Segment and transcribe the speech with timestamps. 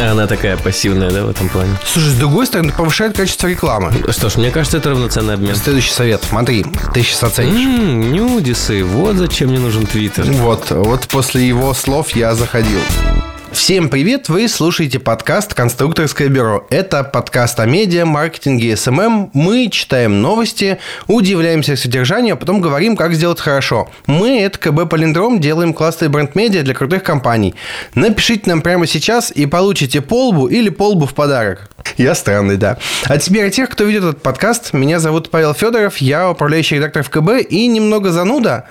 [0.00, 1.76] А она такая пассивная, да, в этом плане?
[1.84, 3.92] Слушай, с другой стороны, повышает качество рекламы.
[4.08, 5.54] Что ж, мне кажется, это равноценный обмен.
[5.54, 6.22] Следующий совет.
[6.26, 7.54] Смотри, ты сейчас оценишь.
[7.54, 10.24] М-м, нюдисы, вот зачем мне нужен твиттер.
[10.24, 12.80] Вот, вот после его слов я заходил.
[13.52, 14.28] Всем привет!
[14.28, 16.68] Вы слушаете подкаст «Конструкторское бюро».
[16.70, 19.32] Это подкаст о медиа, маркетинге и СММ.
[19.34, 20.78] Мы читаем новости,
[21.08, 23.90] удивляемся содержанию, а потом говорим, как сделать хорошо.
[24.06, 27.56] Мы, это КБ Палиндром, делаем классные бренд-медиа для крутых компаний.
[27.96, 31.70] Напишите нам прямо сейчас и получите полбу или полбу в подарок.
[31.96, 32.78] Я странный, да.
[33.06, 34.72] А теперь о тех, кто ведет этот подкаст.
[34.72, 38.66] Меня зовут Павел Федоров, я управляющий редактор в КБ и немного зануда.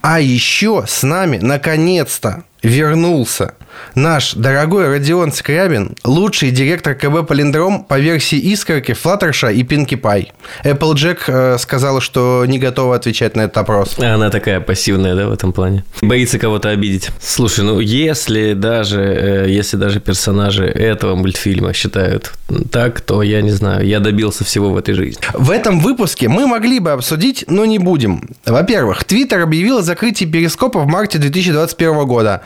[0.00, 3.54] А еще с нами, наконец-то, вернулся
[3.94, 10.32] наш дорогой Родион Скрябин, лучший директор КБ Полиндром по версии Искорки, Флаттерша и Пинки Пай.
[10.64, 13.98] Applejack э, сказала, что не готова отвечать на этот опрос.
[13.98, 15.84] Она такая пассивная, да, в этом плане?
[16.00, 17.10] Боится кого-то обидеть.
[17.20, 22.32] Слушай, ну если даже, э, если даже персонажи этого мультфильма считают
[22.70, 25.22] так, то я не знаю, я добился всего в этой жизни.
[25.34, 28.28] В этом выпуске мы могли бы обсудить, но не будем.
[28.46, 32.42] Во-первых, Твиттер объявил о закрытии перископа в марте 2021 года.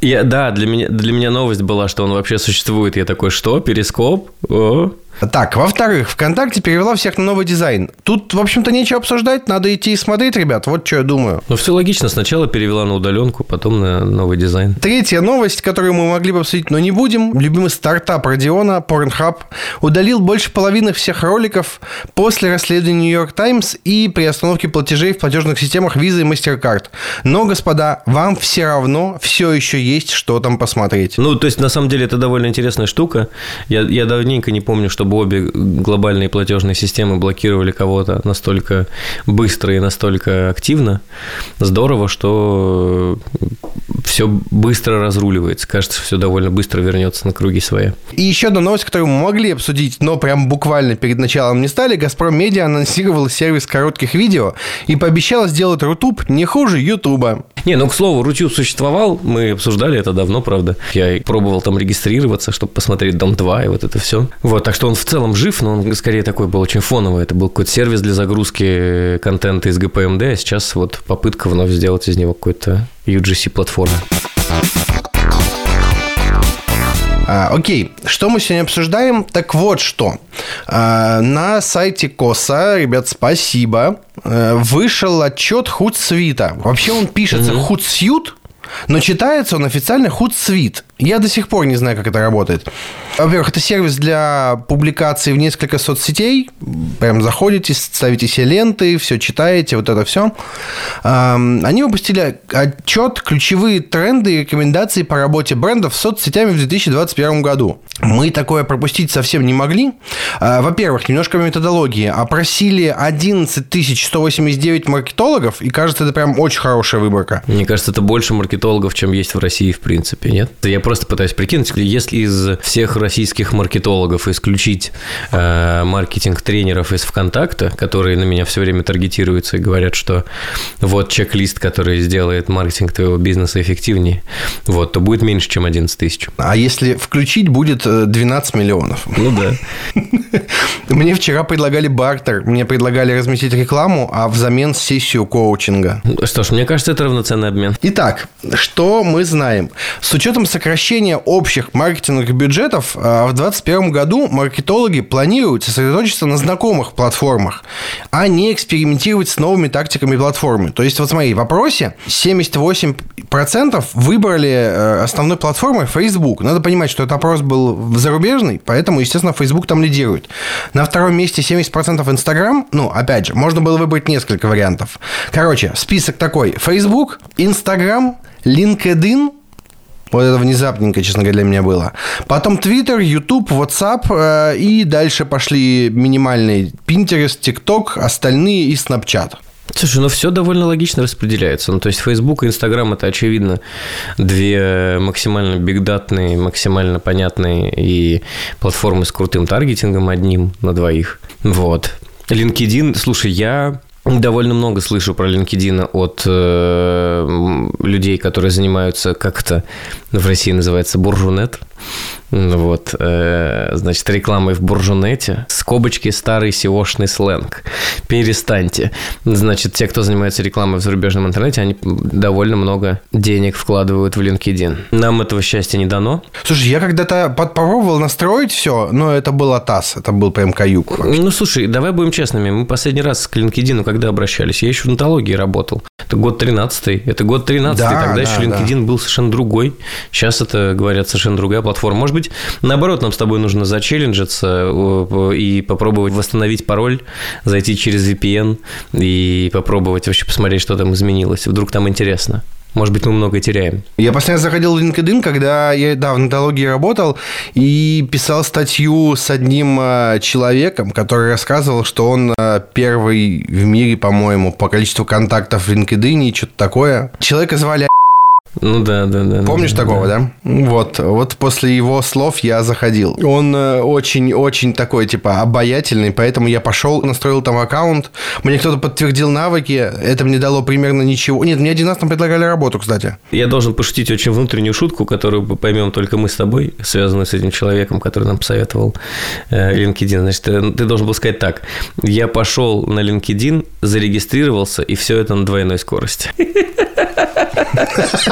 [0.00, 2.96] Я, да, для меня, для меня новость была, что он вообще существует.
[2.96, 4.30] Я такой, что, перископ?
[4.48, 4.92] О,
[5.26, 7.90] так, во-вторых, ВКонтакте перевела всех на новый дизайн.
[8.02, 11.42] Тут, в общем-то, нечего обсуждать, надо идти и смотреть, ребят, вот что я думаю.
[11.48, 14.74] Ну, все логично, сначала перевела на удаленку, потом на новый дизайн.
[14.74, 17.38] Третья новость, которую мы могли бы обсудить, но не будем.
[17.38, 19.36] Любимый стартап Родиона, Pornhub,
[19.80, 21.80] удалил больше половины всех роликов
[22.14, 26.86] после расследования Нью-Йорк Таймс и при остановке платежей в платежных системах Visa и MasterCard.
[27.24, 31.18] Но, господа, вам все равно все еще есть, что там посмотреть.
[31.18, 33.28] Ну, то есть, на самом деле, это довольно интересная штука.
[33.68, 38.86] Я, я давненько не помню, что чтобы обе глобальные платежные системы блокировали кого-то настолько
[39.26, 41.00] быстро и настолько активно,
[41.58, 43.18] здорово, что
[44.04, 45.66] все быстро разруливается.
[45.66, 47.90] Кажется, все довольно быстро вернется на круги свои.
[48.12, 51.96] И еще одна новость, которую мы могли обсудить, но прям буквально перед началом не стали.
[51.96, 54.54] «Газпром Медиа» анонсировал сервис коротких видео
[54.86, 57.44] и пообещала сделать Рутуб не хуже Ютуба.
[57.64, 60.76] Не, ну, к слову, Рутюб существовал, мы обсуждали это давно, правда.
[60.94, 64.28] Я пробовал там регистрироваться, чтобы посмотреть «Дом-2» и вот это все.
[64.42, 67.22] Вот, так что он в целом жив, но он скорее такой был очень фоновый.
[67.22, 72.08] Это был какой-то сервис для загрузки контента из ГПМД, а сейчас вот попытка вновь сделать
[72.08, 73.94] из него какой-то UGC-платформу.
[77.26, 79.24] А, окей, что мы сегодня обсуждаем?
[79.24, 80.18] Так вот что.
[80.66, 86.54] А, на сайте КОСа, ребят, спасибо, а, вышел отчет Худсвита.
[86.56, 87.54] Вообще он пишется.
[87.54, 88.36] Худсьют,
[88.88, 90.82] но читается он официально Hootsuite.
[90.98, 92.68] Я до сих пор не знаю, как это работает.
[93.18, 96.48] Во-первых, это сервис для публикации в несколько соцсетей.
[97.00, 100.32] Прям заходите, ставите себе ленты, все читаете, вот это все.
[101.02, 107.80] Они выпустили отчет «Ключевые тренды и рекомендации по работе брендов с соцсетями в 2021 году».
[108.00, 109.92] Мы такое пропустить совсем не могли.
[110.40, 112.06] А, во-первых, немножко методологии.
[112.06, 113.66] Опросили 11
[113.96, 117.42] 189 маркетологов, и кажется, это прям очень хорошая выборка.
[117.46, 120.50] Мне кажется, это больше маркетологов, чем есть в России, в принципе, нет?
[120.62, 124.92] Я просто пытаюсь прикинуть, если из всех российских маркетологов исключить
[125.30, 130.24] э, маркетинг-тренеров из ВКонтакта, которые на меня все время таргетируются и говорят, что
[130.80, 134.22] вот чек-лист, который сделает маркетинг твоего бизнеса эффективнее,
[134.66, 136.28] вот, то будет меньше, чем 11 тысяч.
[136.36, 139.06] А если включить, будет 12 э, миллионов.
[139.16, 139.52] Ну да.
[140.88, 146.02] Мне вчера предлагали бартер, мне предлагали разместить рекламу, а взамен сессию коучинга.
[146.24, 147.76] Что ж, мне кажется, это равноценный обмен.
[147.82, 149.70] Итак, что мы знаем?
[150.00, 150.71] С учетом сокращения
[151.16, 157.64] общих маркетинговых бюджетов, а, в 2021 году маркетологи планируют сосредоточиться на знакомых платформах,
[158.10, 160.70] а не экспериментировать с новыми тактиками платформы.
[160.70, 166.42] То есть, вот смотри, в вопросе 78% выбрали э, основной платформой Facebook.
[166.42, 170.28] Надо понимать, что этот опрос был зарубежный, поэтому, естественно, Facebook там лидирует.
[170.74, 172.66] На втором месте 70% Instagram.
[172.72, 174.98] Ну, опять же, можно было выбрать несколько вариантов.
[175.30, 176.52] Короче, список такой.
[176.58, 179.30] Facebook, Instagram, LinkedIn,
[180.12, 181.92] вот это внезапненько, честно говоря, для меня было.
[182.26, 189.34] Потом Twitter, YouTube, WhatsApp э, и дальше пошли минимальные Pinterest, TikTok, остальные и Snapchat.
[189.74, 191.72] Слушай, ну все довольно логично распределяется.
[191.72, 193.60] Ну, то есть Facebook и Instagram это, очевидно,
[194.18, 198.22] две максимально бигдатные, максимально понятные и
[198.60, 201.20] платформы с крутым таргетингом одним на двоих.
[201.42, 201.94] Вот.
[202.28, 209.62] LinkedIn, слушай, я Довольно много слышу про LinkedIn от э, людей, которые занимаются как-то
[210.10, 211.60] в России называется буржунет.
[212.32, 215.46] Вот, э, значит, рекламой в буржунете.
[215.48, 217.62] Скобочки старый сеошный сленг.
[218.08, 218.90] Перестаньте.
[219.24, 224.76] Значит, те, кто занимается рекламой в зарубежном интернете, они довольно много денег вкладывают в LinkedIn.
[224.90, 226.22] Нам этого счастья не дано.
[226.42, 230.98] Слушай, я когда-то попробовал настроить все, но это был АТАС, это был прям каюк.
[231.04, 232.50] Ну, слушай, давай будем честными.
[232.50, 234.62] Мы последний раз к LinkedIn когда обращались?
[234.62, 235.82] Я еще в онтологии работал.
[235.98, 238.86] Это год 13 Это год 13 да, Тогда да, еще LinkedIn да.
[238.86, 239.74] был совершенно другой.
[240.10, 242.00] Сейчас это, говорят, совершенно другая платформа.
[242.00, 242.21] Может быть,
[242.62, 244.70] наоборот, нам с тобой нужно зачелленджиться
[245.34, 247.00] и попробовать восстановить пароль,
[247.44, 248.58] зайти через VPN
[248.92, 251.46] и попробовать вообще посмотреть, что там изменилось.
[251.46, 252.42] Вдруг там интересно.
[252.74, 253.82] Может быть, мы многое теряем.
[253.98, 257.18] Я раз заходил в LinkedIn, когда я, да, в нотологии работал
[257.54, 263.96] и писал статью с одним э, человеком, который рассказывал, что он э, первый в мире,
[263.98, 267.12] по-моему, по количеству контактов в LinkedIn и что-то такое.
[267.20, 267.88] Человека звали
[268.60, 269.42] ну да, да, да.
[269.42, 270.18] Помнишь да, такого, да.
[270.18, 270.30] да?
[270.44, 273.18] Вот, вот после его слов я заходил.
[273.22, 278.10] Он очень-очень э, такой, типа, обаятельный, поэтому я пошел, настроил там аккаунт.
[278.42, 281.44] Мне кто-то подтвердил навыки, это мне дало примерно ничего.
[281.44, 283.16] Нет, мне один раз там предлагали работу, кстати.
[283.30, 287.50] Я должен пошутить очень внутреннюю шутку, которую поймем только мы с тобой, связанную с этим
[287.50, 288.94] человеком, который нам посоветовал
[289.50, 290.20] э, LinkedIn.
[290.20, 291.62] Значит, э, ты должен был сказать так.
[292.02, 296.30] Я пошел на LinkedIn, зарегистрировался, и все это на двойной скорости.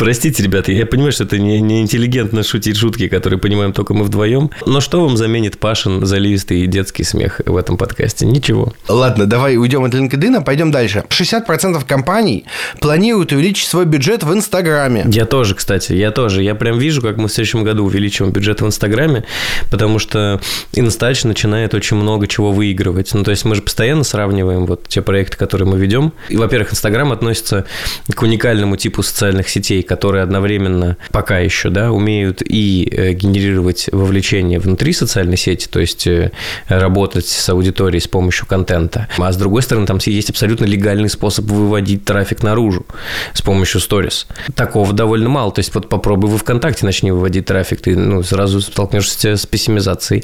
[0.00, 4.04] Простите, ребята, я понимаю, что это не, не интеллигентно шутить шутки, которые понимаем только мы
[4.04, 4.50] вдвоем.
[4.64, 8.24] Но что вам заменит Пашин заливистый детский смех в этом подкасте?
[8.24, 8.72] Ничего.
[8.88, 11.04] Ладно, давай уйдем от LinkedIn, пойдем дальше.
[11.10, 12.46] 60% компаний
[12.80, 15.04] планируют увеличить свой бюджет в Инстаграме.
[15.06, 16.42] Я тоже, кстати, я тоже.
[16.42, 19.24] Я прям вижу, как мы в следующем году увеличиваем бюджет в Инстаграме,
[19.70, 20.40] потому что
[20.72, 23.12] Инстач начинает очень много чего выигрывать.
[23.12, 26.14] Ну, то есть мы же постоянно сравниваем вот те проекты, которые мы ведем.
[26.30, 27.66] И, во-первых, Инстаграм относится
[28.10, 34.60] к уникальному типу социальных сетей, которые одновременно пока еще да, умеют и э, генерировать вовлечение
[34.60, 36.30] внутри социальной сети, то есть э,
[36.68, 39.08] работать с аудиторией с помощью контента.
[39.18, 42.86] А с другой стороны, там есть абсолютно легальный способ выводить трафик наружу
[43.32, 44.28] с помощью сторис.
[44.54, 45.50] Такого довольно мало.
[45.50, 50.22] То есть вот попробуй вы ВКонтакте начни выводить трафик, ты ну, сразу столкнешься с пессимизацией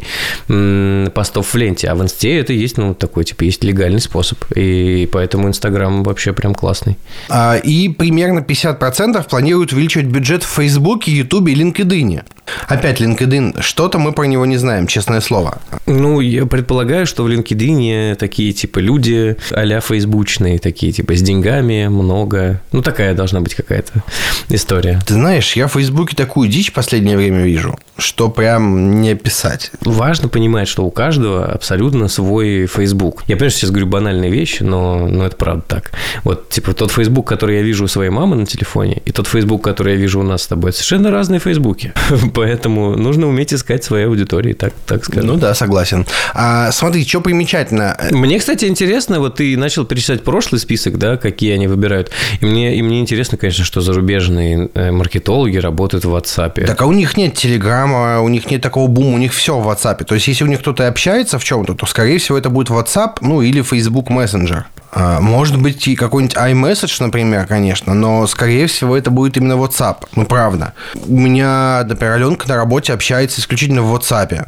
[1.11, 1.89] постов в ленте.
[1.89, 4.39] А в Инсте это есть, ну, такой, типа, есть легальный способ.
[4.55, 6.97] И поэтому Инстаграм вообще прям классный.
[7.29, 12.25] А, и примерно 50% планируют увеличивать бюджет в Фейсбуке, Ютубе и LinkedIn.
[12.69, 13.61] Опять LinkedIn.
[13.61, 15.59] Что-то мы про него не знаем, честное слово.
[15.87, 21.89] Ну, я предполагаю, что в LinkedIn такие типа люди а-ля фейсбучные, такие типа с деньгами,
[21.89, 22.61] много.
[22.73, 24.03] Ну, такая должна быть какая-то
[24.49, 25.01] история.
[25.07, 29.71] Ты знаешь, я в Фейсбуке такую дичь в последнее время вижу, что прям не писать.
[29.81, 33.23] Важно понимать, что у каждого абсолютно свой Facebook.
[33.27, 35.93] Я, понимаю, сейчас говорю банальные вещи, но, но это правда так.
[36.25, 39.63] Вот, типа, тот Facebook, который я вижу у своей мамы на телефоне, и тот Facebook,
[39.63, 41.93] который я вижу у нас с тобой, это совершенно разные Фейсбуки.
[42.37, 45.27] Поэтому нужно уметь искать свои аудитории, так, так скажем.
[45.27, 46.05] Ну да, согласен.
[46.35, 47.97] А, смотри, что примечательно.
[48.11, 52.11] Мне, кстати, интересно, вот ты начал перечислять прошлый список, да, какие они выбирают.
[52.43, 56.67] И мне, и мне интересно, конечно, что зарубежные э, маркетологи работают в WhatsApp.
[56.67, 59.67] Так, а у них нет Телеграма, у них нет такого бума, у них все в
[59.67, 60.05] WhatsApp.
[60.05, 63.17] То есть, если у них кто-то общается в чем-то, то, скорее всего, это будет WhatsApp,
[63.23, 64.65] ну, или Facebook Messenger.
[64.99, 69.97] А, может быть, и какой-нибудь iMessage, например, конечно, но, скорее всего, это будет именно WhatsApp.
[70.15, 70.73] Ну, правда.
[71.07, 74.47] У меня, например, Аленка на работе общается исключительно в WhatsApp.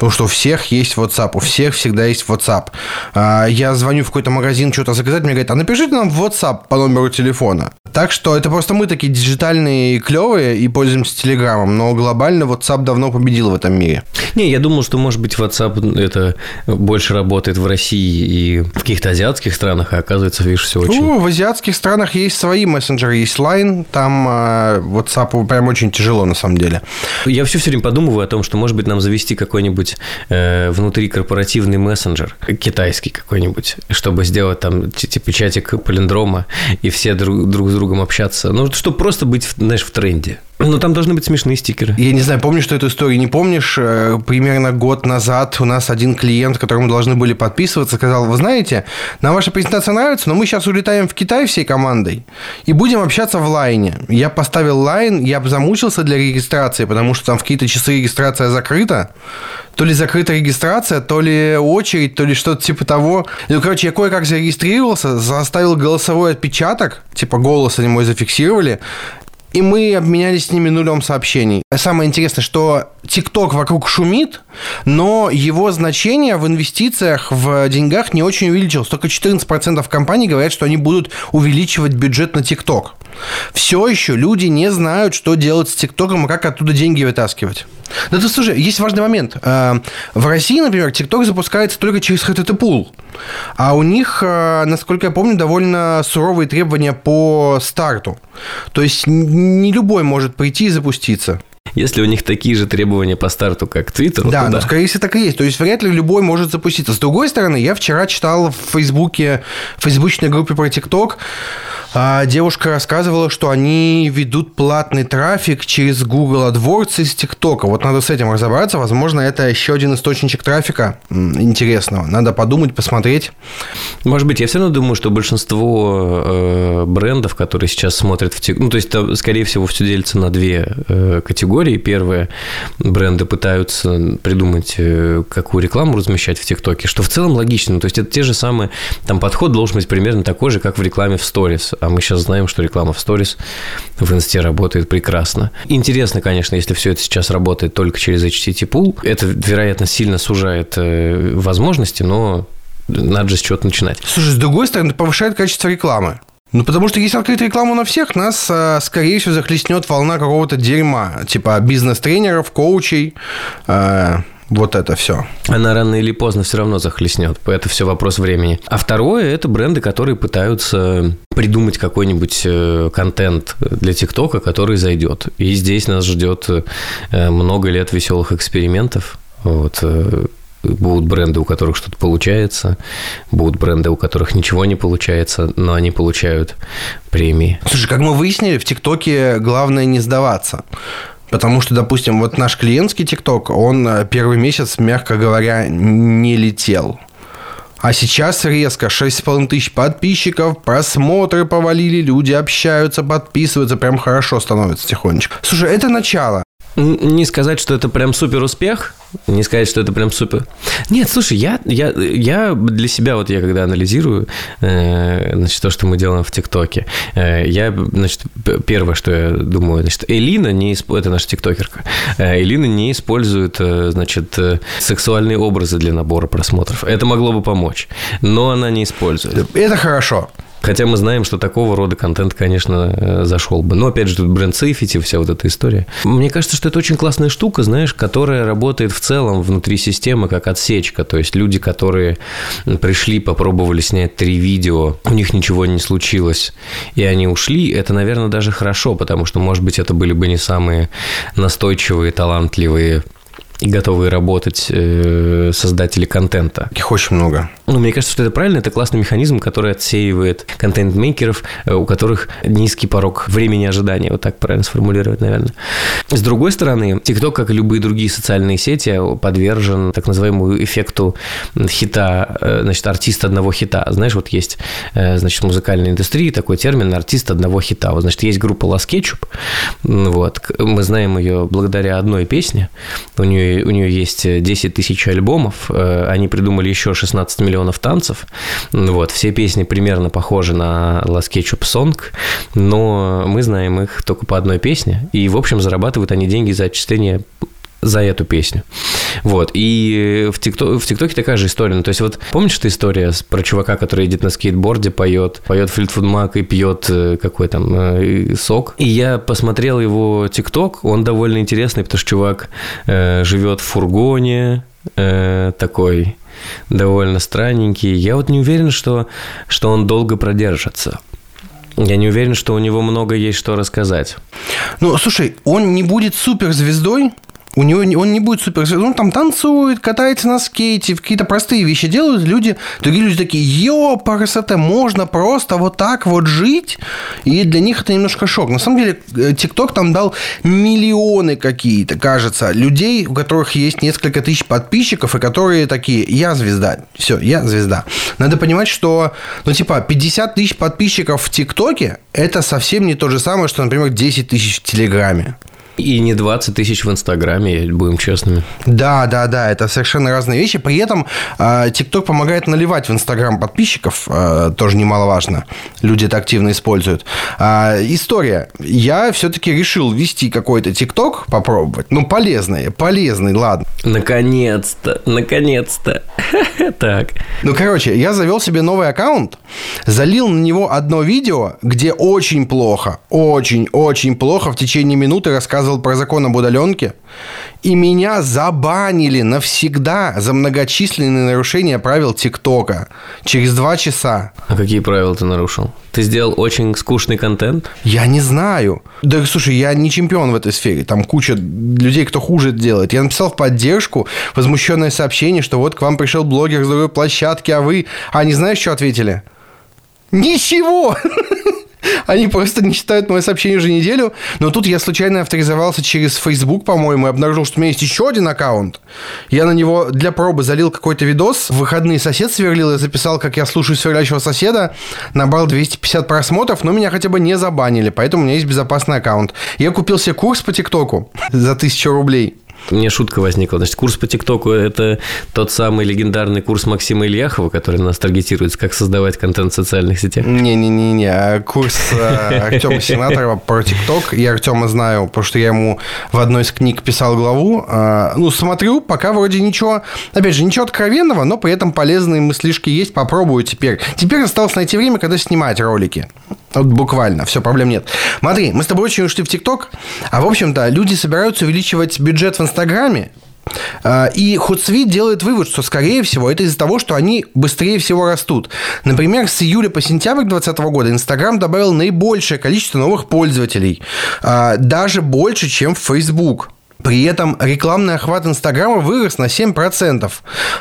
[0.00, 2.68] Потому что у всех есть WhatsApp, у всех всегда есть WhatsApp.
[3.12, 6.68] А, я звоню в какой-то магазин что-то заказать, мне говорят, а напишите нам в WhatsApp
[6.70, 7.70] по номеру телефона.
[7.92, 12.82] Так что это просто мы такие диджитальные и клевые и пользуемся Телеграмом, но глобально WhatsApp
[12.82, 14.02] давно победил в этом мире.
[14.36, 16.34] Не, я думал, что, может быть, WhatsApp это
[16.66, 21.02] больше работает в России и в каких-то азиатских странах, а оказывается, видишь, все очень...
[21.02, 26.24] Ну, в азиатских странах есть свои мессенджеры, есть Line, там э, WhatsApp прям очень тяжело
[26.24, 26.80] на самом деле.
[27.26, 29.89] Я все все время подумываю о том, что, может быть, нам завести какой-нибудь
[30.28, 36.46] э, внутрикорпоративный мессенджер, китайский какой-нибудь, чтобы сделать там типа чатик полиндрома,
[36.82, 38.52] и все друг, друг с другом общаться.
[38.52, 40.38] Ну, чтобы просто быть, знаешь, в тренде.
[40.60, 41.94] Но там должны быть смешные стикеры.
[41.96, 43.18] Я не знаю, помнишь ты эту историю?
[43.18, 43.76] Не помнишь?
[43.78, 48.84] Э, примерно год назад у нас один клиент, которому должны были подписываться, сказал, вы знаете,
[49.22, 52.26] нам ваша презентация нравится, но мы сейчас улетаем в Китай всей командой
[52.66, 53.96] и будем общаться в лайне.
[54.08, 59.14] Я поставил лайн, я замучился для регистрации, потому что там в какие-то часы регистрация закрыта.
[59.76, 63.26] То ли закрыта регистрация, то ли очередь, то ли что-то типа того.
[63.48, 68.80] Ну, короче, я кое-как зарегистрировался, заставил голосовой отпечаток, типа голос они мой зафиксировали,
[69.52, 71.62] и мы обменялись с ними нулем сообщений.
[71.74, 74.42] Самое интересное, что ТикТок вокруг шумит,
[74.84, 78.88] но его значение в инвестициях, в деньгах не очень увеличилось.
[78.88, 82.94] Только 14% компаний говорят, что они будут увеличивать бюджет на ТикТок.
[83.52, 87.66] Все еще люди не знают, что делать с ТикТоком и как оттуда деньги вытаскивать.
[88.10, 89.36] Да ты слушай, есть важный момент.
[89.42, 89.80] А,
[90.14, 92.88] в России, например, ТикТок запускается только через HTTP Pool.
[93.56, 98.18] А у них, а, насколько я помню, довольно суровые требования по старту.
[98.72, 101.40] То есть не любой может прийти и запуститься.
[101.74, 104.60] Если у них такие же требования по старту, как Твиттер, да, но, да.
[104.60, 105.38] скорее всего, так и есть.
[105.38, 106.92] То есть, вряд ли любой может запуститься.
[106.92, 109.42] С другой стороны, я вчера читал в Фейсбуке,
[109.78, 111.18] в фейсбучной группе про ТикТок,
[111.92, 117.66] а девушка рассказывала, что они ведут платный трафик через Google AdWords из ТикТока.
[117.66, 118.78] Вот надо с этим разобраться.
[118.78, 122.06] Возможно, это еще один источничек трафика интересного.
[122.06, 123.32] Надо подумать, посмотреть.
[124.04, 128.62] Может быть, я все равно думаю, что большинство э, брендов, которые сейчас смотрят в ТикТок,
[128.62, 131.59] ну, то есть, скорее всего, все делится на две э, категории.
[131.78, 132.28] Первое,
[132.78, 137.80] бренды пытаются придумать, э, какую рекламу размещать в ТикТоке, что в целом логично.
[137.80, 138.70] То есть, это те же самые,
[139.06, 142.20] там подход должен быть примерно такой же, как в рекламе в сторис а мы сейчас
[142.20, 143.36] знаем, что реклама в сторис
[143.98, 145.50] в инсте работает прекрасно.
[145.66, 151.32] Интересно, конечно, если все это сейчас работает только через HTTP это, вероятно, сильно сужает э,
[151.34, 152.46] возможности, но
[152.88, 153.98] надо же с чего-то начинать.
[154.04, 156.20] Слушай, с другой стороны, повышает качество рекламы.
[156.52, 160.56] Ну, потому что если открыть рекламу на всех, нас, э, скорее всего, захлестнет волна какого-то
[160.56, 163.14] дерьма, типа бизнес-тренеров, коучей,
[163.68, 164.16] э,
[164.50, 165.26] вот это все.
[165.46, 167.38] Она рано или поздно все равно захлестнет.
[167.46, 168.58] Это все вопрос времени.
[168.66, 175.28] А второе– это бренды, которые пытаются придумать какой-нибудь э, контент для ТикТока, который зайдет.
[175.38, 176.46] И здесь нас ждет
[177.12, 179.18] э, много лет веселых экспериментов.
[179.44, 179.82] Вот
[180.62, 182.76] Будут бренды, у которых что-то получается,
[183.30, 186.56] будут бренды, у которых ничего не получается, но они получают
[187.10, 187.58] премии.
[187.66, 190.64] Слушай, как мы выяснили, в ТикТоке главное не сдаваться.
[191.30, 196.98] Потому что, допустим, вот наш клиентский ТикТок, он э, первый месяц, мягко говоря, не летел.
[197.78, 205.36] А сейчас резко 6,5 тысяч подписчиков, просмотры повалили, люди общаются, подписываются, прям хорошо становится тихонечко.
[205.42, 206.42] Слушай, это начало.
[206.76, 208.94] Не сказать, что это прям супер успех,
[209.26, 210.46] не сказать, что это прям супер.
[210.88, 214.28] Нет, слушай, я, я, я для себя, вот я когда анализирую,
[214.60, 218.22] э, значит, то, что мы делаем в ТикТоке, э, я, значит,
[218.66, 221.84] первое, что я думаю, значит, Элина не использует, это наша тиктокерка,
[222.18, 226.84] э, Элина не использует, э, значит, э, сексуальные образы для набора просмотров.
[226.84, 227.88] Это могло бы помочь,
[228.20, 229.54] но она не использует.
[229.54, 230.30] Это хорошо.
[230.62, 233.76] Хотя мы знаем, что такого рода контент, конечно, э, зашел бы.
[233.76, 235.86] Но, опять же, тут бренд сейфити, вся вот эта история.
[236.04, 240.46] Мне кажется, что это очень классная штука, знаешь, которая работает в целом внутри системы как
[240.46, 241.04] отсечка.
[241.04, 242.18] То есть люди, которые
[242.80, 246.52] пришли, попробовали снять три видео, у них ничего не случилось,
[246.94, 250.36] и они ушли, это, наверное, даже хорошо, потому что, может быть, это были бы не
[250.36, 250.90] самые
[251.36, 253.02] настойчивые, талантливые
[253.60, 256.70] и готовые работать э, создатели контента.
[256.74, 257.50] Их очень много.
[257.66, 262.28] Ну, мне кажется, что это правильно, это классный механизм, который отсеивает контент-мейкеров, э, у которых
[262.44, 265.52] низкий порог времени ожидания, вот так правильно сформулировать, наверное.
[266.08, 271.14] С другой стороны, TikTok, как и любые другие социальные сети, подвержен так называемому эффекту
[271.68, 273.86] хита, э, значит, артист одного хита.
[273.90, 274.58] Знаешь, вот есть,
[274.94, 277.92] значит, в музыкальной индустрии такой термин артист одного хита.
[277.92, 279.26] Вот, значит, есть группа Ketchup,
[279.82, 282.70] вот, мы знаем ее благодаря одной песне,
[283.18, 287.78] у нее у нее есть 10 э, тысяч альбомов, э, они придумали еще 16 миллионов
[287.78, 288.26] танцев,
[288.72, 291.98] вот, все песни примерно похожи на Last Ketchup Song,
[292.54, 296.64] но мы знаем их только по одной песне, и, в общем, зарабатывают они деньги за
[296.64, 297.20] отчисление
[297.82, 298.62] за эту песню.
[299.22, 299.50] Вот.
[299.54, 301.74] И в, ТикТоке, в ТикТоке такая же история.
[301.74, 305.70] Ну, то есть, вот помнишь эта история про чувака, который едет на скейтборде, поет, поет
[305.70, 308.74] Флитфуд Мак и пьет э, какой там э, сок.
[308.78, 312.50] И я посмотрел его ТикТок, он довольно интересный, потому что чувак
[312.86, 314.64] э, живет в фургоне,
[314.96, 316.16] э, такой
[316.68, 317.94] довольно странненький.
[317.94, 319.06] Я вот не уверен, что,
[319.48, 321.00] что он долго продержится.
[321.76, 324.16] Я не уверен, что у него много есть что рассказать.
[324.80, 327.12] Ну, слушай, он не будет суперзвездой,
[327.56, 328.62] у него он не будет супер...
[328.78, 332.22] Он там танцует, катается на скейте, какие-то простые вещи делают.
[332.22, 336.78] Люди, другие люди такие, ё, красота, можно просто вот так вот жить.
[337.24, 338.50] И для них это немножко шок.
[338.50, 340.14] На самом деле, э, ТикТок там дал
[340.44, 346.78] миллионы какие-то, кажется, людей, у которых есть несколько тысяч подписчиков, и которые такие, я звезда.
[346.94, 347.84] Все, я звезда.
[348.18, 349.12] Надо понимать, что,
[349.44, 353.88] ну, типа, 50 тысяч подписчиков в ТикТоке, это совсем не то же самое, что, например,
[353.88, 355.36] 10 тысяч в Телеграме.
[355.76, 358.42] И не 20 тысяч в Инстаграме, будем честными.
[358.66, 360.58] Да, да, да, это совершенно разные вещи.
[360.58, 361.06] При этом
[361.38, 365.46] а, ТикТок помогает наливать в Инстаграм подписчиков, а, тоже немаловажно.
[365.80, 367.04] Люди это активно используют.
[367.38, 368.50] А, история.
[368.58, 371.90] Я все-таки решил вести какой-то ТикТок, попробовать.
[371.90, 373.66] Ну, полезный, полезный, ладно.
[373.84, 376.02] Наконец-то, наконец-то.
[376.78, 377.12] Так.
[377.42, 379.38] Ну, короче, я завел себе новый аккаунт,
[379.86, 385.80] залил на него одно видео, где очень плохо, очень-очень плохо в течение минуты рассказывал рассказывал
[385.80, 386.94] про закон об удаленке,
[387.62, 392.88] и меня забанили навсегда за многочисленные нарушения правил ТикТока
[393.24, 394.32] через два часа.
[394.48, 395.70] А какие правила ты нарушил?
[395.92, 397.70] Ты сделал очень скучный контент?
[397.84, 398.82] Я не знаю.
[399.02, 400.84] Да, слушай, я не чемпион в этой сфере.
[400.84, 402.92] Там куча людей, кто хуже делает.
[402.92, 407.50] Я написал в поддержку возмущенное сообщение, что вот к вам пришел блогер с другой площадки,
[407.50, 407.84] а вы...
[408.12, 409.22] А не знаешь, что ответили?
[410.10, 410.96] Ничего!
[412.06, 414.12] Они просто не читают мое сообщение уже неделю.
[414.38, 418.08] Но тут я случайно авторизовался через Facebook, по-моему, и обнаружил, что у меня есть еще
[418.08, 418.80] один аккаунт.
[419.28, 421.50] Я на него для пробы залил какой-то видос.
[421.50, 422.72] В выходные сосед сверлил.
[422.72, 424.74] Я записал, как я слушаю сверлящего соседа.
[425.14, 427.90] Набрал 250 просмотров, но меня хотя бы не забанили.
[427.90, 429.34] Поэтому у меня есть безопасный аккаунт.
[429.58, 432.39] Я купил себе курс по ТикТоку за 1000 рублей.
[432.70, 433.58] Мне шутка возникла.
[433.58, 434.98] Значит, курс по ТикТоку– это
[435.32, 440.24] тот самый легендарный курс Максима Ильяхова, который нас таргетирует, как создавать контент в социальных сетях?
[440.26, 444.12] Не-не-не, а курс э, Артема Сенаторова про ТикТок.
[444.12, 445.78] Я Артема знаю, потому что я ему
[446.12, 447.64] в одной из книг писал главу.
[447.68, 452.70] А, ну, смотрю, пока вроде ничего, опять же, ничего откровенного, но при этом полезные мыслишки
[452.70, 453.80] есть, попробую теперь.
[453.96, 456.08] Теперь осталось найти время, когда снимать ролики.
[456.54, 457.86] Вот буквально, все, проблем нет.
[458.18, 459.70] Смотри, мы с тобой очень ушли в ТикТок,
[460.10, 463.12] а в общем-то люди собираются увеличивать бюджет в Инстаграме,
[463.82, 468.06] а, и Hootsuite делает вывод, что, скорее всего, это из-за того, что они быстрее всего
[468.06, 468.50] растут.
[468.84, 473.82] Например, с июля по сентябрь 2020 года Инстаграм добавил наибольшее количество новых пользователей,
[474.22, 476.50] а, даже больше, чем Facebook.
[476.82, 480.10] При этом рекламный охват Инстаграма вырос на 7%.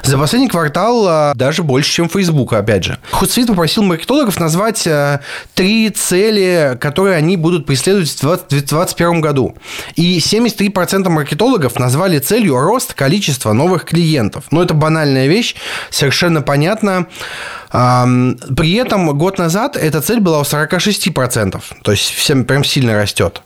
[0.04, 2.98] За последний квартал а, даже больше, чем Facebook, опять же.
[3.12, 5.22] Худсвит попросил маркетологов назвать а,
[5.54, 9.56] три цели, которые они будут преследовать в 2021 году.
[9.96, 14.46] И 73% маркетологов назвали целью рост количества новых клиентов.
[14.52, 15.56] Ну, это банальная вещь,
[15.90, 17.08] совершенно понятно.
[17.72, 23.44] При этом год назад эта цель была у 46%, то есть всем прям сильно растет.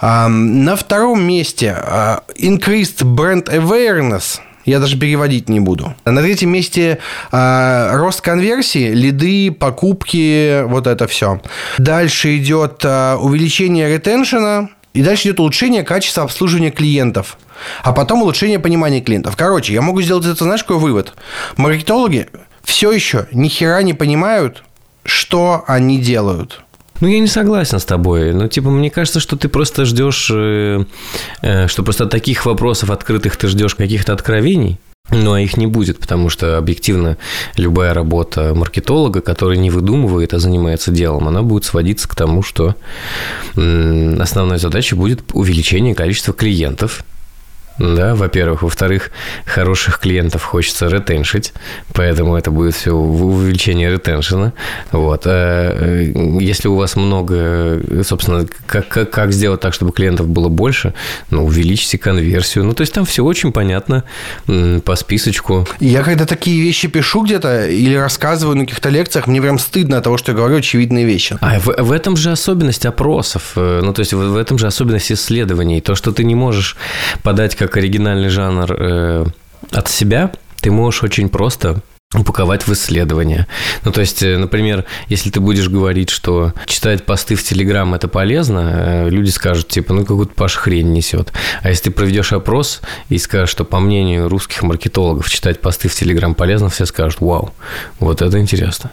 [0.00, 5.94] На втором месте а, increased brand awareness– я даже переводить не буду.
[6.04, 6.98] На третьем месте
[7.30, 11.40] э, рост конверсии, лиды, покупки, вот это все.
[11.78, 17.38] Дальше идет э, увеличение ретеншена, и дальше идет улучшение качества обслуживания клиентов.
[17.84, 19.36] А потом улучшение понимания клиентов.
[19.36, 21.14] Короче, я могу сделать это, знаешь, какой вывод?
[21.56, 22.28] Маркетологи
[22.64, 24.64] все еще ни хера не понимают,
[25.04, 26.62] что они делают.
[27.00, 28.32] Ну, я не согласен с тобой.
[28.32, 30.84] Ну, типа, мне кажется, что ты просто ждешь, э,
[31.42, 34.78] э, что просто таких вопросов открытых ты ждешь каких-то откровений.
[35.10, 37.16] Ну, а их не будет, потому что объективно
[37.56, 42.74] любая работа маркетолога, который не выдумывает, а занимается делом, она будет сводиться к тому, что
[43.54, 47.04] основной задачей будет увеличение количества клиентов,
[47.78, 48.62] да, во-первых.
[48.62, 49.10] Во-вторых,
[49.44, 51.52] хороших клиентов хочется ретеншить,
[51.92, 54.52] поэтому это будет все увеличение ретеншена.
[54.92, 55.22] Вот.
[55.26, 60.48] А э, если у вас много, собственно, как, как, как сделать так, чтобы клиентов было
[60.48, 60.94] больше,
[61.30, 62.64] ну, увеличьте конверсию.
[62.64, 64.04] Ну, то есть там все очень понятно
[64.84, 65.66] по списочку.
[65.80, 70.04] Я когда такие вещи пишу где-то или рассказываю на каких-то лекциях, мне прям стыдно от
[70.04, 71.36] того, что я говорю очевидные вещи.
[71.40, 74.66] А в, в этом же особенность опросов, э, ну, то есть в, в этом же
[74.66, 75.80] особенность исследований.
[75.80, 76.76] То, что ты не можешь
[77.22, 79.26] подать как как оригинальный жанр э,
[79.72, 81.82] от себя, ты можешь очень просто
[82.14, 83.48] упаковать в исследование.
[83.84, 88.06] Ну, то есть, э, например, если ты будешь говорить, что читать посты в Телеграм это
[88.06, 91.32] полезно, э, люди скажут, типа, ну, какую-то Паш хрень несет.
[91.62, 95.94] А если ты проведешь опрос и скажешь, что по мнению русских маркетологов читать посты в
[95.94, 97.52] Телеграм полезно, все скажут, вау,
[97.98, 98.92] вот это интересно.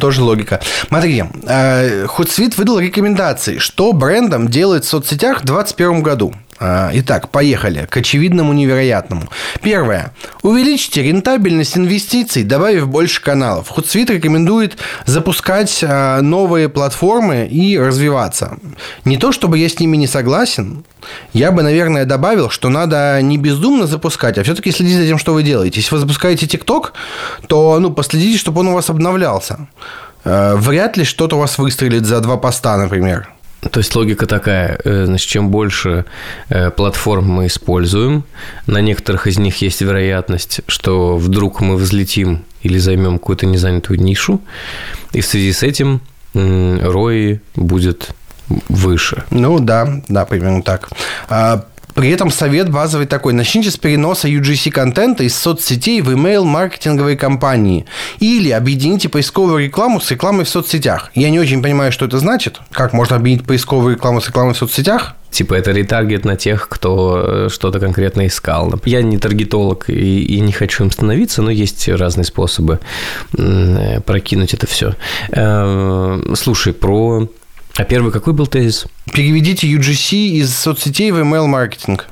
[0.00, 0.60] Тоже логика.
[0.88, 6.34] Смотри, Hootsuite выдал рекомендации, что брендам делать в соцсетях в 2021 году.
[6.58, 9.28] А, итак, поехали к очевидному невероятному.
[9.62, 10.12] Первое.
[10.42, 13.72] Увеличьте рентабельность инвестиций, добавив больше каналов.
[13.76, 18.58] Hootsuite рекомендует запускать а, новые платформы и развиваться.
[19.04, 20.84] Не то, чтобы я с ними не согласен.
[21.32, 25.34] Я бы, наверное, добавил, что надо не бездумно запускать, а все-таки следить за тем, что
[25.34, 25.80] вы делаете.
[25.80, 26.92] Если вы запускаете TikTok,
[27.48, 29.68] то ну, последите, чтобы он у вас обновлялся.
[30.24, 33.28] А, вряд ли что-то у вас выстрелит за два поста, например.
[33.70, 36.04] То есть логика такая, э, значит, чем больше
[36.48, 38.24] э, платформ мы используем,
[38.66, 44.40] на некоторых из них есть вероятность, что вдруг мы взлетим или займем какую-то незанятую нишу,
[45.12, 46.00] и в связи с этим
[46.34, 48.10] ROI будет
[48.68, 49.24] выше.
[49.30, 50.88] Ну да, да, примерно так.
[51.96, 53.32] При этом совет базовый такой.
[53.32, 57.86] Начните с переноса UGC-контента из соцсетей в email-маркетинговые компании.
[58.20, 61.10] Или объедините поисковую рекламу с рекламой в соцсетях.
[61.14, 62.60] Я не очень понимаю, что это значит.
[62.70, 65.14] Как можно объединить поисковую рекламу с рекламой в соцсетях?
[65.30, 68.74] Типа это ретаргет на тех, кто э, что-то конкретно искал.
[68.84, 72.78] Я не таргетолог и, и не хочу им становиться, но есть разные способы
[73.38, 74.96] э, прокинуть это все.
[75.30, 77.26] Э, слушай, про
[77.76, 78.86] а первый какой был тезис?
[79.12, 82.06] Переведите UGC из соцсетей в email-маркетинг.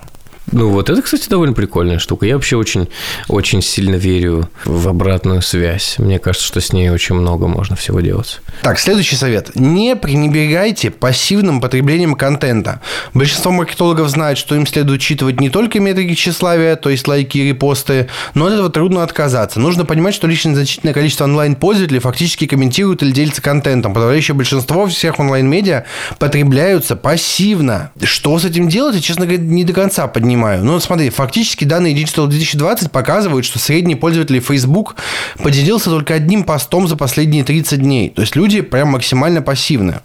[0.52, 2.26] Ну, вот это, кстати, довольно прикольная штука.
[2.26, 2.88] Я вообще очень,
[3.28, 5.96] очень сильно верю в обратную связь.
[5.98, 8.40] Мне кажется, что с ней очень много можно всего делать.
[8.62, 9.56] Так, следующий совет.
[9.56, 12.80] Не пренебрегайте пассивным потреблением контента.
[13.14, 17.48] Большинство маркетологов знают, что им следует учитывать не только метрики тщеславия, то есть лайки и
[17.48, 19.60] репосты, но от этого трудно отказаться.
[19.60, 23.94] Нужно понимать, что лично значительное количество онлайн-пользователей фактически комментируют или делятся контентом.
[23.94, 25.84] Подавляющее большинство всех онлайн-медиа
[26.18, 27.90] потребляются пассивно.
[28.02, 30.64] Что с этим делать, я, честно говоря, не до конца поднимаю понимаю.
[30.64, 34.96] Ну, смотри, фактически данные Digital 2020 показывают, что средний пользователь Facebook
[35.42, 38.10] поделился только одним постом за последние 30 дней.
[38.10, 40.00] То есть люди прям максимально пассивны.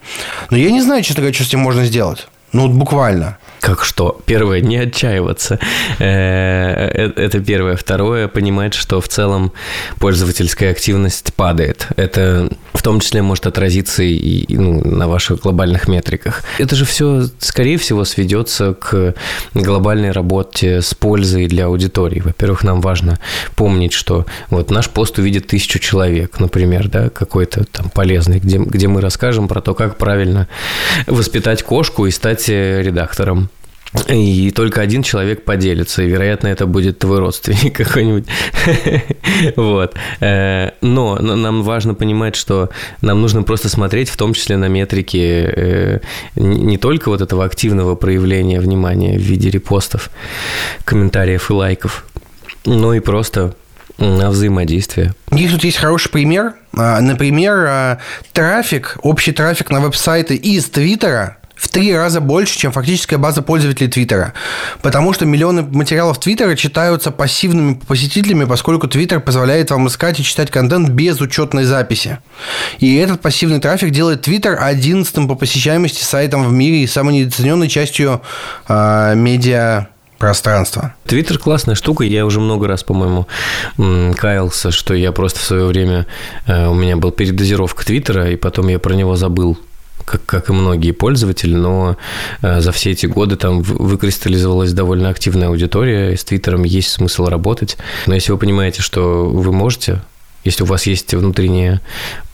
[0.52, 2.28] Но я не знаю, честно говоря, что с этим можно сделать.
[2.52, 3.38] Ну, вот буквально.
[3.60, 4.20] Как что?
[4.26, 5.60] Первое, не отчаиваться.
[6.00, 7.76] Э, э, это первое.
[7.76, 9.52] Второе, понимать, что в целом
[10.00, 11.88] пользовательская активность падает.
[11.98, 16.44] Это в том числе может отразиться и ну, на ваших глобальных метриках.
[16.58, 19.14] Это же все, скорее всего, сведется к
[19.54, 22.22] глобальной работе с пользой для аудитории.
[22.22, 23.20] Во-первых, нам важно
[23.56, 28.88] помнить, что вот наш пост увидит тысячу человек, например, да, какой-то там полезный, где, где
[28.88, 30.48] мы расскажем про то, как правильно
[31.08, 33.49] воспитать кошку и стать редактором
[34.08, 38.28] и только один человек поделится, и, вероятно, это будет твой родственник какой-нибудь.
[39.56, 39.96] Вот.
[40.20, 42.70] Э, но нам важно понимать, что
[43.02, 46.00] нам нужно просто смотреть, в том числе на метрики э,
[46.36, 50.12] не только вот этого активного проявления внимания в виде репостов,
[50.86, 52.06] комментариев и лайков,
[52.66, 53.56] но и просто
[53.98, 55.14] на взаимодействие.
[55.32, 56.54] Здесь тут есть хороший пример.
[56.78, 57.98] А, например, а,
[58.34, 63.90] трафик, общий трафик на веб-сайты из Твиттера в три раза больше, чем фактическая база пользователей
[63.90, 64.34] Твиттера.
[64.82, 70.52] Потому что миллионы материалов Твиттера читаются пассивными посетителями, поскольку Твиттер позволяет вам искать и читать
[70.52, 72.20] контент без учетной записи.
[72.80, 77.68] И этот пассивный трафик делает Твиттер одиннадцатым по посещаемости сайтом в мире и самой недооцененной
[77.68, 78.22] частью
[78.70, 80.94] э, медиа пространства.
[81.06, 82.06] Твиттер классная штука.
[82.06, 83.28] Я уже много раз, по-моему,
[84.16, 86.06] каялся, что я просто в свое время...
[86.48, 89.58] Э, у меня был передозировка Твиттера, и потом я про него забыл
[90.06, 91.98] как, как и многие пользователи, но
[92.42, 97.26] э, за все эти годы там выкристаллизовалась довольно активная аудитория, и с Твиттером есть смысл
[97.26, 97.78] работать.
[98.08, 100.02] Но если вы понимаете, что вы можете,
[100.44, 101.82] если у вас есть внутреннее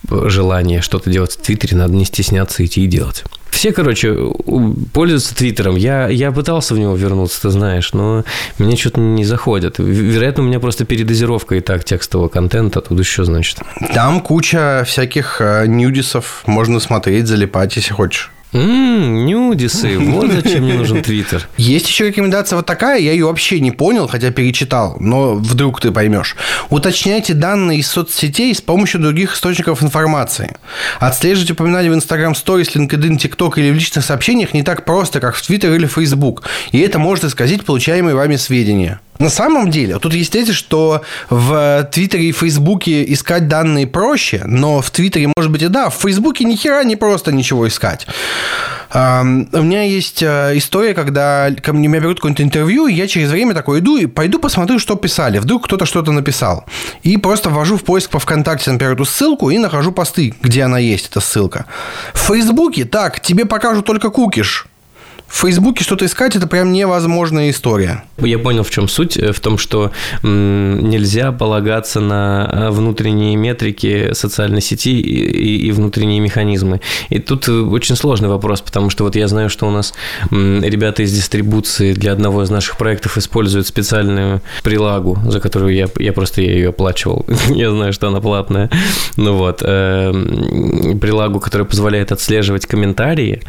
[0.10, 3.24] желание что-то делать в Твиттере, надо не стесняться идти и делать.
[3.56, 4.14] Все, короче,
[4.92, 5.78] пользуются Твиттером.
[5.78, 8.26] Я, я пытался в него вернуться, ты знаешь, но
[8.60, 9.80] мне что-то не заходит.
[9.80, 13.60] Вероятно, у меня просто передозировка и так текстового контента, тут еще, значит.
[13.94, 18.30] Там куча всяких э, нюдисов, можно смотреть, залипать, если хочешь.
[18.56, 21.50] Ммм, нюдисы, вот зачем мне нужен Твиттер.
[21.58, 25.92] Есть еще рекомендация вот такая, я ее вообще не понял, хотя перечитал, но вдруг ты
[25.92, 26.38] поймешь.
[26.70, 30.56] Уточняйте данные из соцсетей с помощью других источников информации.
[31.02, 35.36] Отслеживать упоминания в Instagram Stories, LinkedIn, TikTok или в личных сообщениях не так просто, как
[35.36, 39.02] в Twitter или Facebook, и это может исказить получаемые вами сведения.
[39.20, 44.82] На самом деле, тут есть тезис, что в Твиттере и Фейсбуке искать данные проще, но
[44.82, 48.08] в Твиттере, может быть, и да, в Фейсбуке ни хера не просто ничего искать.
[48.94, 53.30] У меня есть э, история, когда ко мне меня берут какое-то интервью, и я через
[53.30, 55.40] время такой иду и пойду посмотрю, что писали.
[55.40, 56.66] Вдруг кто-то что-то написал.
[57.04, 60.80] И просто ввожу в поиск по ВКонтакте, например, эту ссылку и нахожу посты, где она
[60.80, 61.66] есть, эта ссылка.
[62.14, 64.68] В Фейсбуке, так, тебе покажут только кукиш
[65.28, 68.04] в Фейсбуке что-то искать это прям невозможная история.
[68.18, 69.18] Я понял, в чем суть.
[69.18, 69.92] Э, в том, что
[70.24, 76.80] нельзя полагаться на э, внутренние метрики социальной сети и, и внутренние механизмы.
[77.10, 79.94] И тут э, очень сложный вопрос, потому что вот я знаю, что у нас
[80.32, 86.14] ребята из дистрибуции для одного из наших проектов используют специальную прилагу, за которую я, я
[86.14, 87.26] просто я ее оплачивал.
[87.50, 88.70] я знаю, что она платная.
[89.18, 89.60] Ну вот.
[89.60, 93.42] Прилагу, которая позволяет отслеживать комментарии.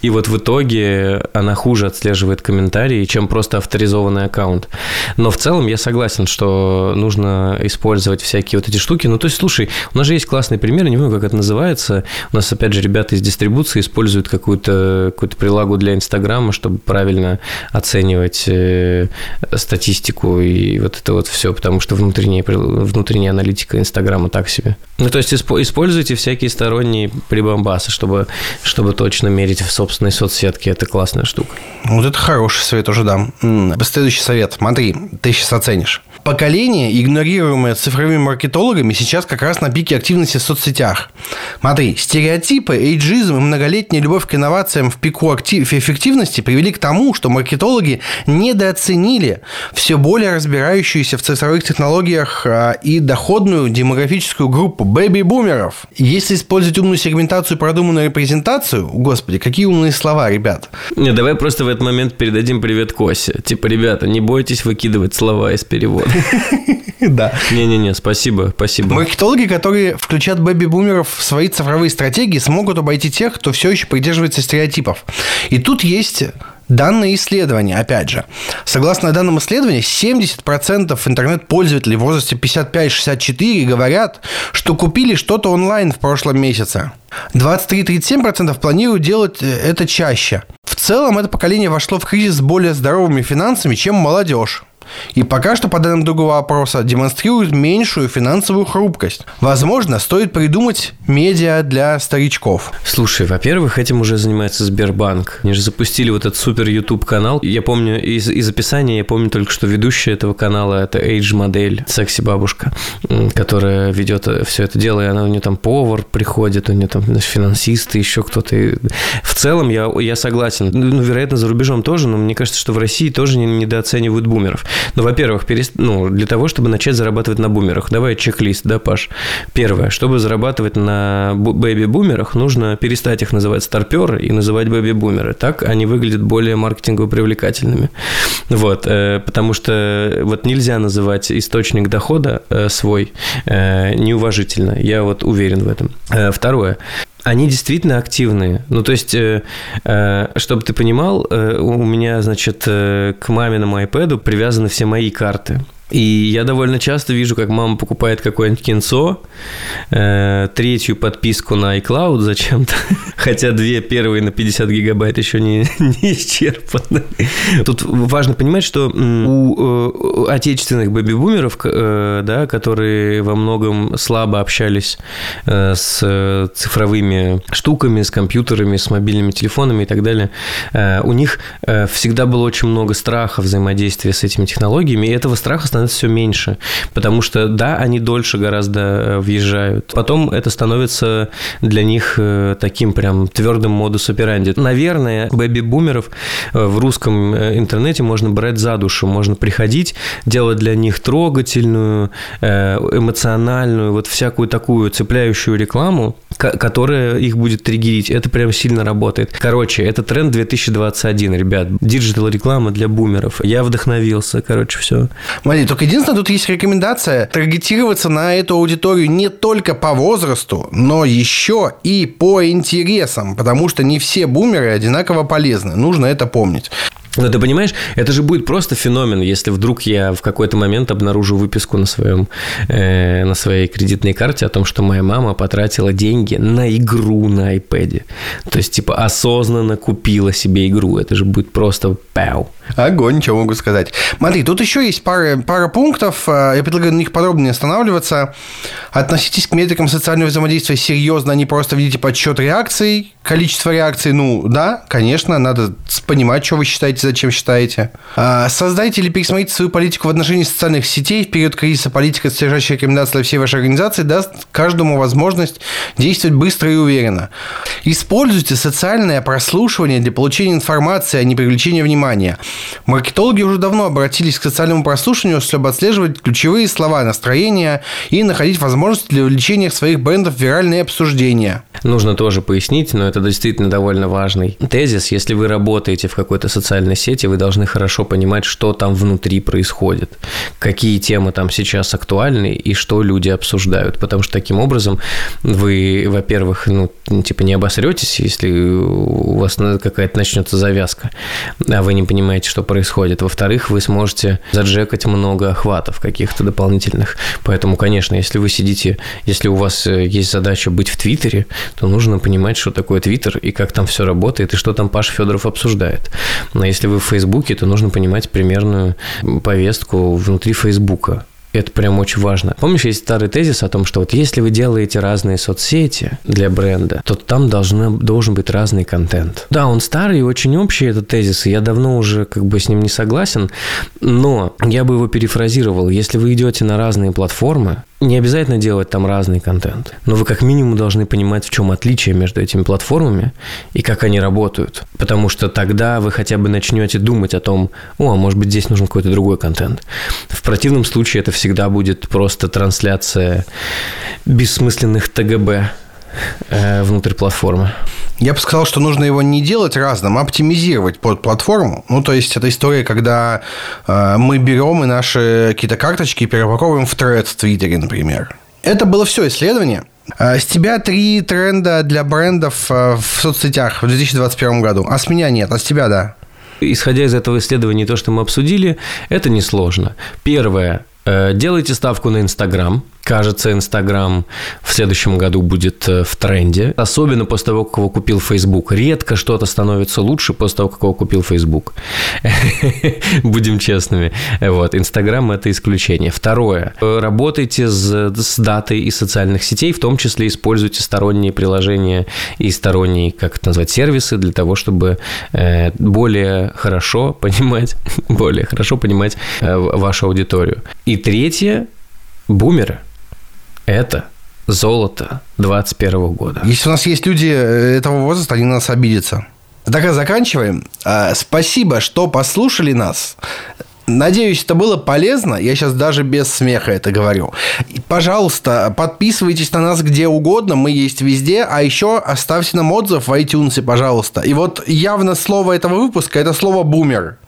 [0.00, 4.68] И вот в итоге она хуже отслеживает комментарии, чем просто авторизованный аккаунт.
[5.16, 9.06] Но в целом я согласен, что нужно использовать всякие вот эти штуки.
[9.06, 12.04] Ну, то есть, слушай, у нас же есть классный пример, не помню, как это называется.
[12.32, 17.38] У нас, опять же, ребята из дистрибуции используют какую-то какую прилагу для Инстаграма, чтобы правильно
[17.72, 19.08] оценивать э,
[19.54, 24.76] статистику и вот это вот все, потому что внутренняя, внутренняя аналитика Инстаграма так себе.
[24.98, 28.26] Ну, то есть, используйте всякие сторонние прибамбасы, чтобы,
[28.62, 30.70] чтобы точно мерить в собственной соцсетке.
[30.70, 31.56] Это классная штука.
[31.84, 33.32] Вот это хороший совет уже дам.
[33.82, 34.54] Следующий совет.
[34.54, 36.02] Смотри, ты сейчас оценишь.
[36.24, 41.10] Поколение, игнорируемое цифровыми маркетологами, сейчас как раз на пике активности в соцсетях.
[41.60, 45.70] Смотри, стереотипы, эйджизм и многолетняя любовь к инновациям в пику актив...
[45.70, 49.42] эффективности привели к тому, что маркетологи недооценили
[49.74, 55.86] все более разбирающуюся в цифровых технологиях а, и доходную демографическую группу бэби-бумеров.
[55.94, 60.70] Если использовать умную сегментацию и продуманную репрезентацию, господи, какие умные слова, ребят.
[60.96, 63.42] Не, давай просто в этот момент передадим привет Косе.
[63.44, 66.13] Типа, ребята, не бойтесь выкидывать слова из перевода.
[67.00, 67.34] Да.
[67.50, 68.94] Не-не-не, спасибо, спасибо.
[68.94, 74.40] Маркетологи, которые включат бэби-бумеров в свои цифровые стратегии, смогут обойти тех, кто все еще придерживается
[74.40, 75.04] стереотипов.
[75.50, 76.24] И тут есть
[76.68, 78.24] Данные исследования, опять же.
[78.64, 84.20] Согласно данным исследования, 70% интернет-пользователей в возрасте 55-64 говорят,
[84.52, 86.92] что купили что-то онлайн в прошлом месяце.
[87.34, 90.42] 23-37% планируют делать э, это чаще.
[90.64, 94.64] В целом, это поколение вошло в кризис с более здоровыми финансами, чем молодежь.
[95.14, 99.22] И пока что, по данным другого опроса, демонстрируют меньшую финансовую хрупкость.
[99.40, 102.72] Возможно, стоит придумать медиа для старичков.
[102.84, 105.40] Слушай, во-первых, этим уже занимается Сбербанк.
[105.42, 107.40] Они же запустили вот этот супер YouTube канал.
[107.42, 111.84] Я помню из, из описания, я помню только, что ведущая этого канала это Age модель,
[111.86, 112.72] секси-бабушка,
[113.34, 117.02] которая ведет все это дело, и она у нее там повар приходит, у нее там
[117.02, 118.56] финансисты, еще кто-то.
[119.22, 120.70] В целом я, я согласен.
[120.72, 124.64] Ну, вероятно, за рубежом тоже, но мне кажется, что в России тоже недооценивают бумеров.
[124.94, 125.72] Ну, во-первых, перест...
[125.76, 127.90] ну, для того, чтобы начать зарабатывать на бумерах.
[127.90, 129.08] Давай чек-лист, да, Паш?
[129.52, 135.34] Первое, чтобы зарабатывать на бэби-бумерах, нужно перестать их называть старперы и называть бэби-бумеры.
[135.34, 137.90] Так они выглядят более маркетингово привлекательными.
[138.48, 143.12] Вот, э, потому что вот нельзя называть источник дохода э, свой
[143.46, 144.76] э, неуважительно.
[144.78, 145.90] Я вот уверен в этом.
[146.32, 146.78] Второе.
[147.24, 148.64] Они действительно активные.
[148.68, 149.42] Ну, то есть, э,
[149.84, 155.60] э, чтобы ты понимал, э, у меня, значит, к маминому iPad привязаны все мои карты.
[155.94, 159.22] И я довольно часто вижу, как мама покупает какое-нибудь кинцо,
[159.90, 162.74] э, третью подписку на iCloud зачем-то,
[163.16, 167.04] хотя две первые на 50 гигабайт еще не, не исчерпаны.
[167.64, 174.98] Тут важно понимать, что у э, отечественных бэби-бумеров, э, да, которые во многом слабо общались
[175.46, 180.30] э, с цифровыми штуками, с компьютерами, с мобильными телефонами и так далее,
[180.72, 185.36] э, у них э, всегда было очень много страха взаимодействия с этими технологиями, и этого
[185.36, 186.58] страха становится все меньше,
[186.92, 189.92] потому что, да, они дольше гораздо э, въезжают.
[189.94, 191.28] Потом это становится
[191.60, 194.52] для них э, таким прям твердым модус операнди.
[194.56, 196.10] Наверное, бэби-бумеров
[196.52, 199.94] э, в русском интернете можно брать за душу, можно приходить,
[200.26, 208.10] делать для них трогательную, эмоциональную, вот всякую такую цепляющую рекламу, которая их будет триггерить.
[208.10, 209.36] Это прям сильно работает.
[209.38, 211.68] Короче, это тренд 2021, ребят.
[211.80, 213.40] Digital реклама для бумеров.
[213.44, 215.08] Я вдохновился, короче, все.
[215.64, 221.06] Смотри, только единственное, тут есть рекомендация таргетироваться на эту аудиторию не только по возрасту, но
[221.06, 225.74] еще и по интересам, потому что не все бумеры одинаково полезны.
[225.74, 226.70] Нужно это помнить.
[227.16, 231.36] Но ты понимаешь, это же будет просто феномен, если вдруг я в какой-то момент обнаружу
[231.36, 232.28] выписку на, своем,
[232.68, 237.56] э, на своей кредитной карте о том, что моя мама потратила деньги на игру на
[237.56, 238.02] iPad.
[238.50, 240.98] То есть, типа, осознанно купила себе игру.
[240.98, 242.50] Это же будет просто пау.
[242.76, 243.92] Огонь, что могу сказать.
[244.18, 246.28] Смотри, тут еще есть пара, пара пунктов.
[246.28, 248.34] Э, я предлагаю на них подробнее останавливаться.
[248.90, 254.12] Относитесь к метрикам социального взаимодействия серьезно, не просто видите подсчет реакций, количество реакций.
[254.12, 255.74] Ну, да, конечно, надо
[256.06, 257.90] понимать, что вы считаете зачем считаете.
[258.16, 261.24] А, создайте или пересмотрите свою политику в отношении социальных сетей.
[261.24, 265.60] В период кризиса политика, содержащая рекомендации для всей вашей организации, даст каждому возможность
[265.96, 267.30] действовать быстро и уверенно.
[267.84, 272.38] Используйте социальное прослушивание для получения информации, а не привлечения внимания.
[272.86, 279.08] Маркетологи уже давно обратились к социальному прослушиванию, чтобы отслеживать ключевые слова, настроения и находить возможности
[279.08, 281.62] для увеличения своих брендов виральные обсуждения.
[281.82, 285.12] Нужно тоже пояснить, но это действительно довольно важный тезис.
[285.12, 290.18] Если вы работаете в какой-то социальной сети, вы должны хорошо понимать, что там внутри происходит,
[290.58, 293.98] какие темы там сейчас актуальны и что люди обсуждают.
[293.98, 294.98] Потому что таким образом
[295.42, 296.90] вы, во-первых, ну,
[297.22, 301.10] типа не обосретесь, если у вас какая-то начнется завязка,
[301.68, 303.22] а вы не понимаете, что происходит.
[303.22, 307.16] Во-вторых, вы сможете заджекать много охватов каких-то дополнительных.
[307.42, 311.88] Поэтому, конечно, если вы сидите, если у вас э, есть задача быть в Твиттере, то
[311.88, 315.46] нужно понимать, что такое Твиттер и как там все работает, и что там Паша Федоров
[315.46, 316.10] обсуждает.
[316.52, 318.96] Но если вы в Фейсбуке, то нужно понимать примерную
[319.42, 321.24] повестку внутри Фейсбука.
[321.54, 322.56] Это прям очень важно.
[322.58, 327.00] Помнишь, есть старый тезис о том, что вот если вы делаете разные соцсети для бренда,
[327.04, 329.46] то там должна, должен быть разный контент.
[329.50, 332.68] Да, он старый и очень общий, этот тезис, и я давно уже как бы с
[332.68, 333.50] ним не согласен,
[334.00, 335.88] но я бы его перефразировал.
[335.90, 340.42] Если вы идете на разные платформы, не обязательно делать там разный контент, но вы как
[340.42, 343.32] минимум должны понимать, в чем отличие между этими платформами
[343.72, 344.84] и как они работают.
[344.98, 348.68] Потому что тогда вы хотя бы начнете думать о том, о, а может быть здесь
[348.68, 349.82] нужен какой-то другой контент.
[350.28, 353.46] В противном случае это всегда будет просто трансляция
[354.24, 355.70] бессмысленных ТГБ
[356.50, 357.72] э, внутрь платформы.
[358.18, 361.84] Я бы сказал, что нужно его не делать разным, а оптимизировать под платформу.
[361.88, 363.42] Ну, то есть, это история, когда
[363.86, 368.36] э, мы берем и наши какие-то карточки перепаковываем в тред в Твиттере, например.
[368.62, 369.84] Это было все исследование.
[370.18, 374.86] Э, с тебя три тренда для брендов э, в соцсетях в 2021 году.
[374.88, 376.14] А с меня нет, а с тебя да.
[376.60, 379.96] Исходя из этого исследования, то, что мы обсудили, это несложно.
[380.22, 380.84] Первое.
[381.04, 382.84] Э, делайте ставку на Инстаграм.
[383.04, 384.24] Кажется, Инстаграм
[384.62, 388.72] в следующем году будет э, в тренде, особенно после того, как его купил Facebook.
[388.72, 391.74] Редко что-то становится лучше после того, как его купил Facebook.
[393.22, 394.10] Будем честными.
[394.40, 396.10] Вот, Инстаграм– это исключение.
[396.10, 396.72] Второе.
[396.80, 402.06] Работайте с, с датой из социальных сетей, в том числе используйте сторонние приложения
[402.38, 404.96] и сторонние, как это назвать, сервисы для того, чтобы
[405.32, 407.76] э, более хорошо понимать,
[408.08, 410.62] более хорошо понимать э, вашу аудиторию.
[410.86, 411.66] И третье–
[412.28, 412.78] бумеры–
[413.66, 414.06] это
[414.46, 416.42] золото 21 года.
[416.44, 419.26] Если у нас есть люди э, этого возраста, они на нас обидятся.
[419.64, 420.64] Так, заканчиваем.
[420.84, 423.16] А, спасибо, что послушали нас.
[423.86, 425.34] Надеюсь, это было полезно.
[425.34, 427.32] Я сейчас даже без смеха это говорю.
[427.68, 430.54] И, пожалуйста, подписывайтесь на нас где угодно.
[430.54, 431.44] Мы есть везде.
[431.44, 434.22] А еще оставьте нам отзыв в iTunes, пожалуйста.
[434.22, 437.18] И вот явно слово этого выпуска– это слово «бумер».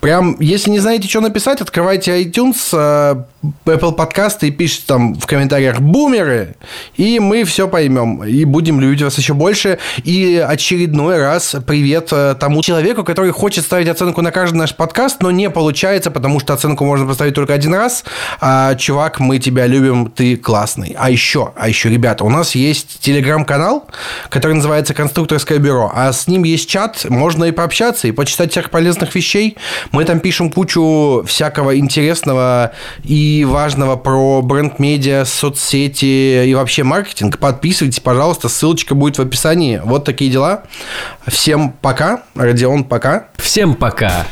[0.00, 3.24] Прям, если не знаете, что написать, открывайте iTunes, э,
[3.66, 6.56] Apple подкасты и пишите там в комментариях «бумеры»,
[6.96, 8.24] и мы все поймем.
[8.24, 9.78] И будем любить вас еще больше.
[10.02, 15.22] И очередной раз привет э, тому человеку, который хочет ставить оценку на каждый наш подкаст,
[15.22, 18.04] но не получает получается, потому что оценку можно поставить только один раз.
[18.40, 20.94] А, чувак, мы тебя любим, ты классный.
[20.98, 23.86] А еще, а еще, ребята, у нас есть телеграм-канал,
[24.28, 28.70] который называется «Конструкторское бюро», а с ним есть чат, можно и пообщаться, и почитать всех
[28.70, 29.43] полезных вещей.
[29.92, 37.38] Мы там пишем кучу всякого интересного и важного про бренд-медиа, соцсети и вообще маркетинг.
[37.38, 39.80] Подписывайтесь, пожалуйста, ссылочка будет в описании.
[39.84, 40.64] Вот такие дела.
[41.26, 42.22] Всем пока.
[42.34, 43.28] Родион, пока.
[43.36, 44.26] Всем пока.